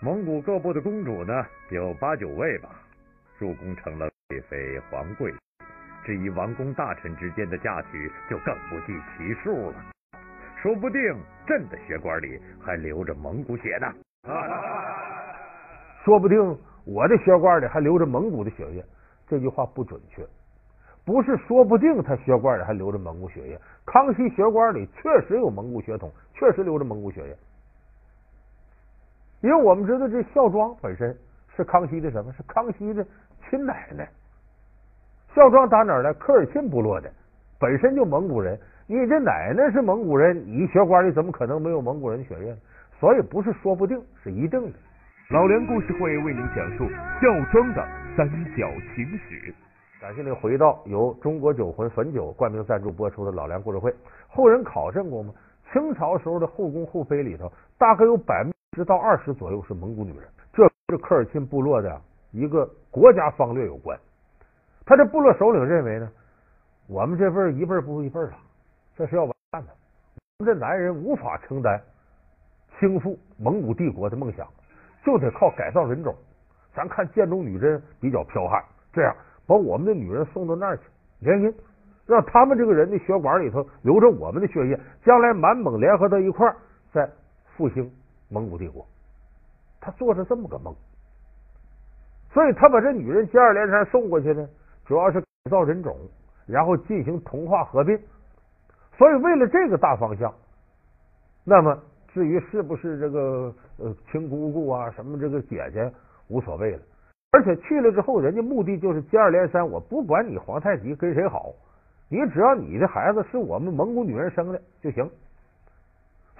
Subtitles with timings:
[0.00, 2.68] 蒙古各部的公主呢，有八九位吧，
[3.36, 5.34] 入宫成了贵妃、皇贵。
[6.04, 9.74] 至于王公大臣之间的嫁娶，就更不计其数了。
[10.62, 11.00] 说不定
[11.48, 13.92] 朕的血管里还流着蒙古血呢。
[16.04, 16.38] 说不定
[16.84, 18.84] 我的血管里还流着蒙古的血液。
[19.26, 20.24] 这句话不准确，
[21.04, 23.60] 不是说不定他血管里还流着蒙古血液。
[23.84, 27.36] 康熙血管里确实有蒙古血统，确实流着蒙古血液。
[29.40, 31.16] 因为我们知道这孝庄本身
[31.56, 32.32] 是康熙的什么？
[32.32, 33.04] 是康熙的
[33.48, 34.08] 亲奶奶。
[35.34, 36.12] 孝庄打哪儿来？
[36.14, 37.10] 科尔沁部落的，
[37.60, 38.58] 本身就蒙古人。
[38.86, 42.56] 你这奶奶是蒙古人，你血管里怎么可能没有蒙古人血液？
[42.98, 44.78] 所以不是说不定，是一定的。
[45.30, 46.88] 老梁故事会为您讲述
[47.20, 47.86] 孝庄的
[48.16, 48.66] 三角
[48.96, 49.54] 情史。
[50.00, 53.94] 感谢您回到由中国酒魂汾酒冠名赞助播出的老梁故事会。
[54.26, 55.32] 后人考证过吗？
[55.70, 60.28] 清朝时候的后宫后妃里头，大概有百分之到二十左右是蒙古女人。
[60.52, 62.00] 这是科尔沁部落的
[62.32, 63.98] 一个国家方略有关。
[64.84, 66.10] 他这部落首领认为呢，
[66.86, 68.32] 我们这份一辈不如一辈了，
[68.96, 69.68] 这是要完蛋的。
[70.38, 71.80] 我们这男人无法承担
[72.78, 74.46] 倾覆蒙古帝国的梦想，
[75.04, 76.14] 就得靠改造人种。
[76.74, 79.14] 咱看建中女真比较剽悍，这样
[79.46, 80.84] 把我们的女人送到那儿去，
[81.20, 81.52] 联姻，
[82.06, 86.56] 让他们这个人的血管里头流着我们的血液，将来满蒙联合到一块儿，
[86.92, 87.10] 再
[87.56, 87.90] 复兴
[88.28, 88.86] 蒙古帝国。
[89.80, 90.74] 他做着这么个梦，
[92.32, 94.48] 所以他把这女人接二连三送过去呢。
[94.84, 95.96] 主要是改造人种，
[96.46, 97.98] 然后进行同化合并，
[98.96, 100.34] 所以为了这个大方向，
[101.44, 105.92] 那么至于是不是这个呃亲姑姑啊什么这个姐姐
[106.28, 106.82] 无所谓了，
[107.32, 111.52] 而且去了之后，人家目的就是接二连三，我不管你皇太极跟谁好，
[112.08, 115.08] 你只要你的孩子是我们蒙古女人生的就行。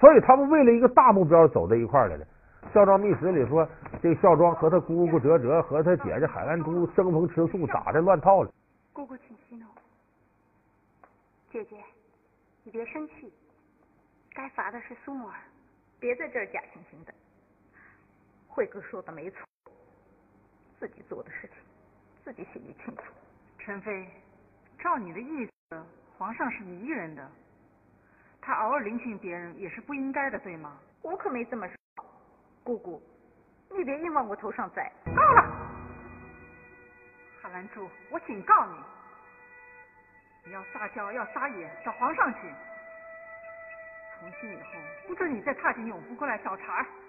[0.01, 2.25] 所以他们为了一个大目标走到一块儿来了。
[2.75, 3.67] 《孝庄秘史》里说，
[4.03, 8.53] 这孝庄和他姑姑哲哲和他姐姐海兰珠争风吃醋，打的乱套了。
[8.93, 9.65] 姑姑，请息怒。
[11.51, 11.77] 姐姐，
[12.65, 13.33] 你别生气，
[14.35, 15.35] 该罚的是苏木尔，
[15.99, 17.15] 别在这儿假惺惺的。
[18.47, 19.39] 慧哥说的没错，
[20.79, 21.57] 自己做的事情，
[22.25, 23.03] 自己心里清楚。
[23.59, 24.07] 陈妃，
[24.79, 25.83] 照你的意思，
[26.19, 27.27] 皇上是你一人的，
[28.49, 30.79] 他偶尔聆听别人也是不应该的，对吗？
[31.03, 31.77] 我可没这么说。
[32.65, 32.99] 姑姑，
[33.71, 34.91] 你别硬往我头上栽。
[35.05, 35.43] 够了，
[37.43, 38.73] 韩兰珠，我警告你，
[40.47, 42.39] 你要撒娇要撒野，找皇上去。
[44.19, 44.71] 从今以后，
[45.07, 46.63] 不准你再踏进永福宫来找茬。
[46.83, 47.08] 我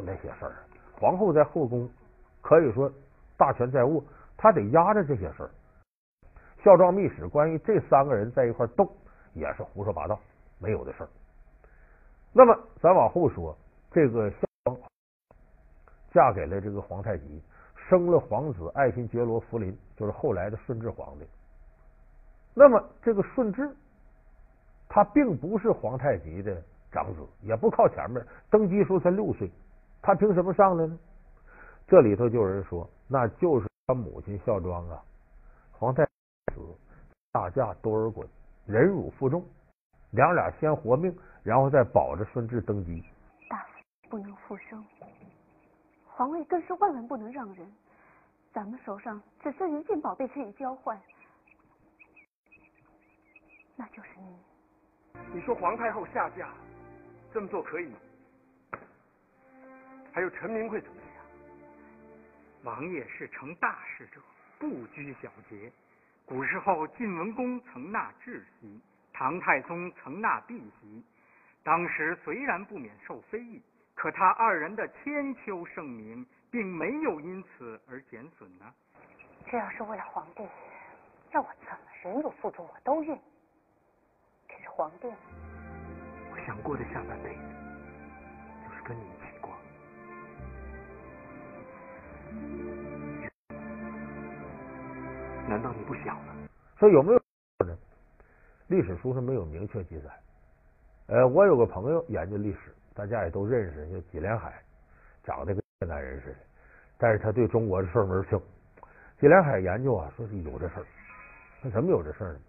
[0.00, 0.56] 那些事儿，
[0.98, 1.88] 皇后在后宫
[2.40, 2.90] 可以说
[3.36, 4.02] 大权在握，
[4.36, 5.50] 她得压着这些事儿。
[6.62, 8.90] 孝庄秘史关于这三个人在一块斗，
[9.32, 10.18] 也是胡说八道，
[10.58, 11.08] 没有的事儿。
[12.32, 13.56] 那么咱往后说，
[13.90, 14.76] 这个孝庄
[16.10, 17.42] 嫁给了这个皇太极，
[17.88, 21.26] 生了皇子爱新觉罗福临，就是后来的顺治皇帝。
[22.54, 23.70] 那么这个顺治，
[24.88, 26.60] 他并不是皇太极的
[26.90, 29.48] 长子，也不靠前面，登基时候才六岁，
[30.02, 30.98] 他凭什么上来呢？
[31.86, 35.02] 这里头就有人说，那就是他母亲孝庄啊，
[35.72, 36.04] 皇太。
[36.54, 36.60] 子，
[37.30, 38.26] 大驾多尔衮，
[38.66, 39.44] 忍辱负重，
[40.10, 43.04] 两俩先活命，然后再保着顺治登基。
[43.48, 43.68] 大夫
[44.08, 44.84] 不能复生，
[46.06, 47.70] 皇位更是万万不能让人。
[48.52, 50.98] 咱们手上只剩一件宝贝可以交换，
[53.76, 54.36] 那就是你。
[55.32, 56.52] 你说皇太后下嫁，
[57.32, 57.98] 这么做可以吗？
[60.18, 61.24] 还有陈明会怎么样？
[62.64, 64.20] 王爷是成大事者，
[64.58, 65.70] 不拘小节。
[66.26, 68.80] 古时候，晋文公曾纳质席，
[69.12, 71.04] 唐太宗曾纳婢席。
[71.62, 73.62] 当时虽然不免受非议，
[73.94, 78.74] 可他二人的千秋盛名并没有因此而减损呢。
[79.48, 80.42] 这要是为了皇帝，
[81.30, 83.20] 让我怎么忍辱负重我都愿意。
[84.48, 85.06] 可是皇帝，
[86.32, 87.42] 我想过的下半辈子
[88.66, 89.04] 就是跟你
[96.04, 96.34] 想吗？
[96.76, 97.20] 说有没有
[98.68, 100.10] 历史书上没有明确记载。
[101.06, 104.62] 呃，我有个朋友研究历史，大家也都认识，叫纪连海，
[105.24, 106.36] 长得跟越南人似的，
[106.98, 108.38] 但是他对中国的事儿门清。
[109.18, 110.86] 纪连海研究啊，说是有这事儿。
[111.62, 112.40] 那什么有这事儿呢？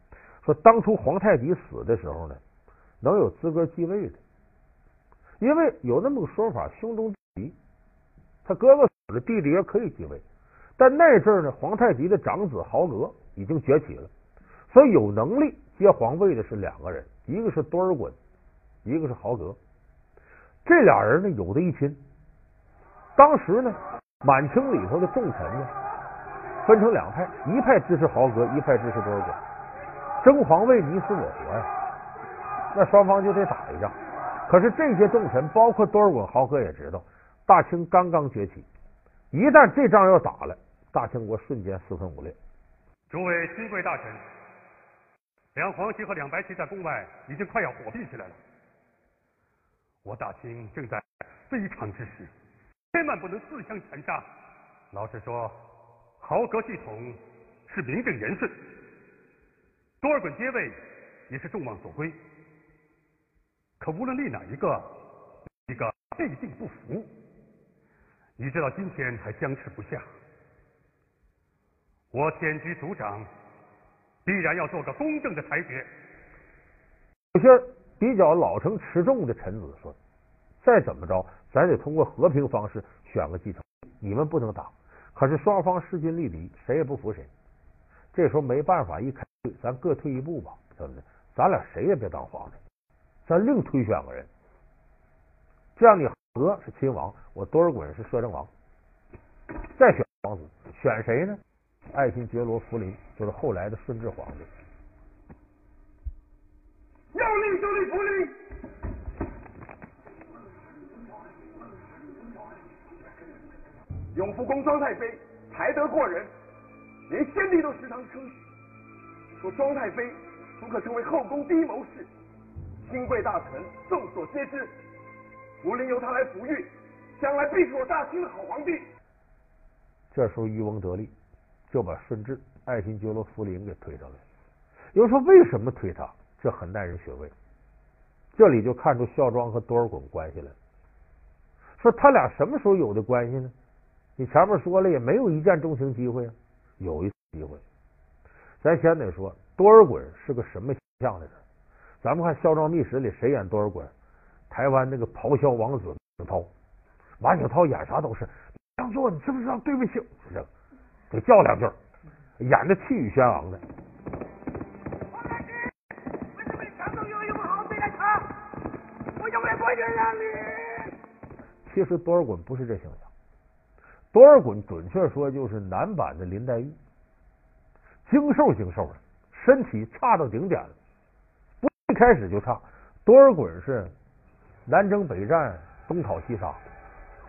[0.44, 2.36] 说当初皇太极死的时候呢，
[3.00, 4.20] 能有资格继位的，
[5.40, 7.56] 因为有那么个说法，兄终弟及，
[8.44, 10.22] 他哥哥死了，弟弟也可以继位。
[10.76, 14.04] 但那阵儿呢，皇太极的长子豪格已经崛起了，
[14.74, 18.12] 所以有能力接皇位的是两个人，一个是多尔衮，
[18.84, 19.56] 一个是豪格。
[20.66, 21.96] 这俩人呢，有的一亲。
[23.16, 23.74] 当时呢，
[24.26, 25.68] 满清里头的重臣呢。
[26.68, 31.66] 分成两派，一派支持豪格，一派支持多尔衮，争皇位你死我活呀，
[32.76, 33.90] 那双方就得打一仗。
[34.50, 37.02] 可是这些重臣，包括多尔衮、豪格也知道，
[37.48, 38.64] 大清刚刚崛起，
[39.32, 40.56] 一旦这仗要打了，
[40.92, 42.32] 大清国瞬间四分五裂。
[43.10, 44.06] 诸位亲贵大臣，
[45.56, 48.36] 两黄旗和两白旗在宫外已经快要火并起来了，
[50.04, 51.04] 我大清正在
[51.50, 52.28] 非常之时，
[52.94, 54.24] 千万不能自相残杀。
[54.92, 55.52] 老实说。
[56.22, 57.12] 豪格系统
[57.74, 58.52] 是名正言顺，
[60.00, 60.72] 多尔衮接位
[61.30, 62.14] 也是众望所归。
[63.80, 64.80] 可无论立哪一个，
[65.68, 67.04] 一个必定不服，
[68.36, 70.00] 你知道今天还僵持不下。
[72.12, 73.24] 我天居族长，
[74.26, 75.86] 必然要做个公正的裁决。
[77.34, 77.48] 有些
[78.00, 79.94] 比较老成持重的臣子说
[80.66, 83.62] ：“再怎么着，咱得通过和平方式选个继承，
[84.00, 84.68] 你们不能打。”
[85.14, 87.24] 可是双方势均力敌，谁也不服谁。
[88.12, 91.04] 这时候没办法，一开会，咱各退一步吧，怎么的？
[91.36, 92.60] 咱俩谁也别当皇上，
[93.28, 94.26] 咱另推选个人。
[95.76, 98.48] 这样，你和是亲王，我多尔衮是摄政王，
[99.78, 100.44] 再选皇子，
[100.82, 101.38] 选谁呢？
[101.94, 104.44] 爱新觉罗·福临，就是后来的顺治皇帝。
[107.14, 108.30] 要立就立福临。
[114.16, 115.18] 永福宫庄太妃
[115.52, 116.26] 才德过人，
[117.10, 118.34] 连先帝都时常称许，
[119.42, 120.10] 说庄太妃
[120.60, 122.06] 足可成为后宫第一谋士。
[122.92, 124.68] 新贵大臣众所皆知，
[125.62, 126.66] 福临由他来抚育，
[127.22, 128.80] 将来必是我大清的好皇帝。
[130.12, 131.10] 这时候渔翁得利，
[131.70, 134.16] 就把顺治爱新觉罗福临给推上来。
[134.94, 136.10] 有人说为什么推他？
[136.42, 137.30] 这很耐人寻味。
[138.38, 140.50] 这里就看出孝庄和多尔衮关系了。
[141.82, 143.52] 说他俩什么时候有的关系呢？
[144.16, 146.34] 你前面说了，也没有一见钟情机会啊。
[146.78, 147.58] 有一次机会，
[148.62, 151.36] 咱先得说多尔衮是个什么形象的人。
[152.02, 153.84] 咱们看《孝庄秘史》里谁演多尔衮？
[154.50, 156.44] 台湾那个咆哮王子马景涛，
[157.20, 158.28] 马景涛演啥都是
[158.78, 159.60] 让座，你知不知道？
[159.60, 160.00] 对不起，
[161.30, 161.70] 叫两句，
[162.40, 163.60] 演的气宇轩昂的。
[171.72, 173.00] 其实多尔衮不是这形象。
[174.12, 176.74] 多尔衮准确说就是男版的林黛玉，
[178.10, 178.96] 精瘦精瘦的，
[179.46, 180.70] 身体差到顶点了。
[181.62, 182.60] 不一开始就差。
[183.06, 183.88] 多尔衮是
[184.66, 185.56] 南征北战，
[185.88, 186.52] 东讨西杀，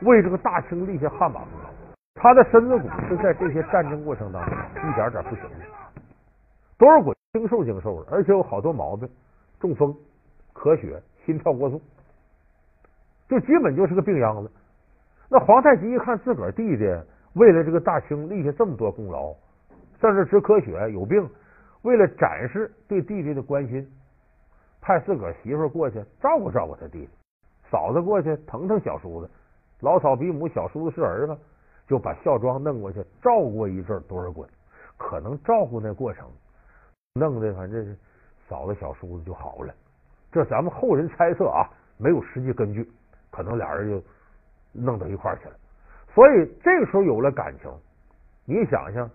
[0.01, 1.90] 为这个大清立下汗马功劳。
[2.15, 4.55] 他的身子骨是在这些战争过程当中
[4.89, 5.65] 一点点不行的。
[6.77, 9.09] 多尔衮精瘦精瘦的，而且有好多毛病，
[9.59, 9.95] 中风、
[10.55, 11.81] 咳血、心跳过速，
[13.29, 14.51] 就基本就是个病秧子。
[15.29, 16.85] 那皇太极一看自个儿弟弟
[17.35, 19.33] 为了这个大清立下这么多功劳，
[20.01, 21.29] 甚至直咳血有病，
[21.83, 23.89] 为了展示对弟弟的关心，
[24.81, 27.09] 派自个儿媳妇过去照顾照顾他弟弟，
[27.71, 29.31] 嫂子过去疼疼小叔子，
[29.81, 31.39] 老嫂比母，小叔子是儿子，
[31.91, 34.47] 就把孝庄弄过去照顾一阵多尔衮，
[34.97, 36.27] 可能照顾那过程
[37.15, 37.97] 弄的反正是
[38.49, 39.75] 嫂子小叔子就好了，
[40.31, 41.69] 这咱们后人猜测啊，
[41.99, 42.89] 没有实际根据，
[43.33, 44.01] 可能俩人就。
[44.73, 45.57] 弄到一块去了，
[46.15, 47.69] 所以这个时候有了感情。
[48.45, 49.11] 你想想，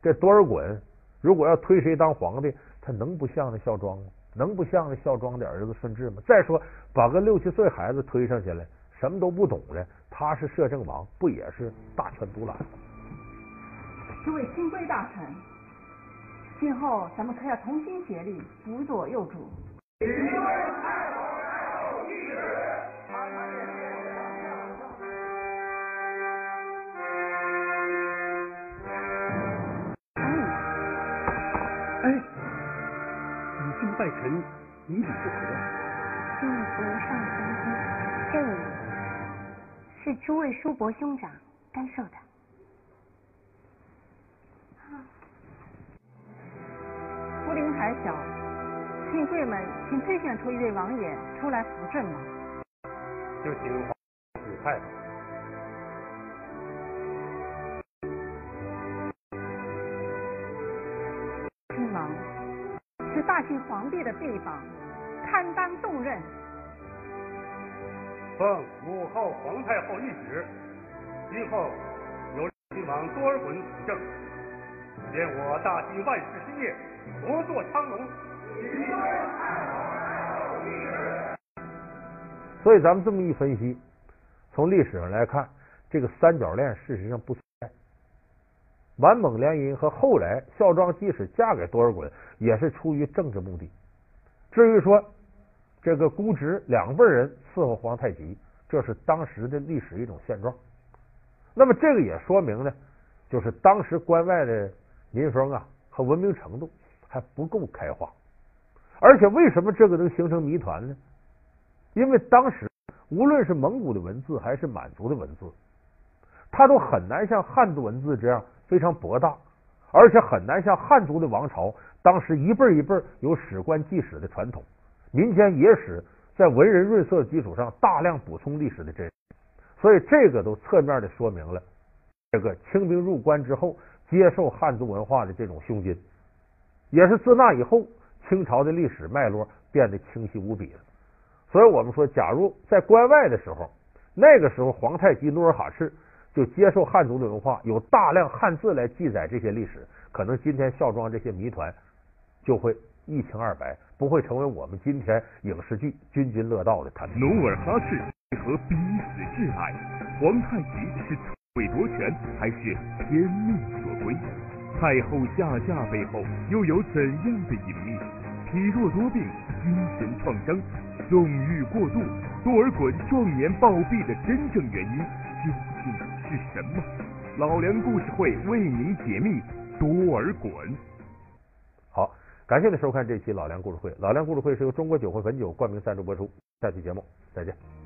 [0.00, 0.78] 这多尔衮
[1.20, 4.04] 如果要推谁当皇帝，他能不像那孝庄吗？
[4.36, 6.22] 能不像那孝庄的儿子顺治吗？
[6.28, 8.64] 再说，把个六七岁孩子推上去了，
[9.00, 9.84] 什么都不懂的，
[10.16, 12.56] 他是摄政王，不也是大权独揽？
[14.24, 15.26] 诸位亲贵大臣，
[16.60, 19.50] 今后咱们可要同心协力，辅佐幼主。
[40.44, 41.30] 位叔伯兄长
[41.72, 42.10] 干受的。
[47.46, 48.14] 福陵还小，
[49.10, 52.20] 亲贵们，请推选出一位王爷出来扶正吧。
[53.42, 53.94] 就请皇
[54.34, 54.84] 指派吧。
[61.74, 62.10] 亲王
[63.14, 64.62] 是大清皇帝的臂膀，
[65.24, 66.20] 堪当重任。
[68.36, 70.44] 奉母后、皇太后懿旨，
[71.30, 71.70] 今后
[72.36, 73.96] 由亲王多尔衮辅政，
[75.12, 76.74] 愿我大清万世基业，
[77.22, 78.00] 国祚昌隆。
[82.64, 83.78] 所以咱们这么一分析，
[84.52, 85.48] 从历史上来看，
[85.88, 87.70] 这个三角恋事实上不存在。
[88.96, 93.70] 满蒙联姻和后来孝庄即使嫁给多尔衮，也是出于政治目的。
[94.50, 95.00] 至于说
[95.84, 98.38] 这个姑侄两辈人伺候皇太极，
[98.70, 100.54] 这是当时的历史一种现状。
[101.54, 102.72] 那么这个也说明呢，
[103.28, 104.72] 就是当时关外的
[105.10, 106.70] 民风啊和文明程度
[107.06, 108.10] 还不够开化。
[108.98, 110.96] 而且为什么这个能形成谜团呢？
[111.92, 112.66] 因为当时
[113.10, 115.52] 无论是蒙古的文字还是满族的文字，
[116.50, 119.36] 它都很难像汉族文字这样非常博大，
[119.92, 124.64] 而且很难像汉族的王朝当时一辈一辈有史官记史的传统，
[125.14, 126.02] 民间野史
[126.36, 129.12] 在文人润色的基础上大量补充历史的真实，
[129.80, 131.62] 所以这个都侧面的说明了
[132.32, 133.76] 这个清兵入关之后
[134.10, 135.96] 接受汉族文化的这种胸襟，
[136.90, 137.86] 也是自那以后。
[138.26, 140.80] 清朝的历史脉络变得清晰无比了，
[141.52, 143.70] 所以我们说，假如在关外的时候，
[144.14, 145.92] 那个时候皇太极努尔哈赤
[146.32, 151.70] 就接受汉族的文化，有大量汉字来记载这些历史，可能今天孝庄这些谜团
[152.46, 152.74] 就会
[153.06, 157.08] 一清二白，不会成为我们今天影视剧津津乐道的谈。
[157.18, 157.96] 努尔哈赤
[158.30, 159.72] 为何逼死挚爱？
[160.20, 162.76] 皇太极是篡位夺权，还是
[163.08, 164.16] 天命所归？
[164.80, 167.98] 太后下嫁背后又有怎样的隐秘？
[168.50, 169.22] 体弱多病，
[169.62, 170.58] 精神创伤，
[171.08, 172.00] 纵欲过度，
[172.42, 174.98] 多尔衮壮年暴毙的真正原因
[175.44, 175.92] 究竟
[176.30, 176.82] 是什么？
[177.36, 179.40] 老梁故事会为您解密
[179.78, 180.72] 多尔衮。
[182.46, 183.94] 感谢您收看这期老梁故事会。
[183.98, 186.30] 老梁故事会是由中国酒会汾酒冠名赞助播出。
[186.60, 187.02] 下期节目
[187.34, 187.83] 再见。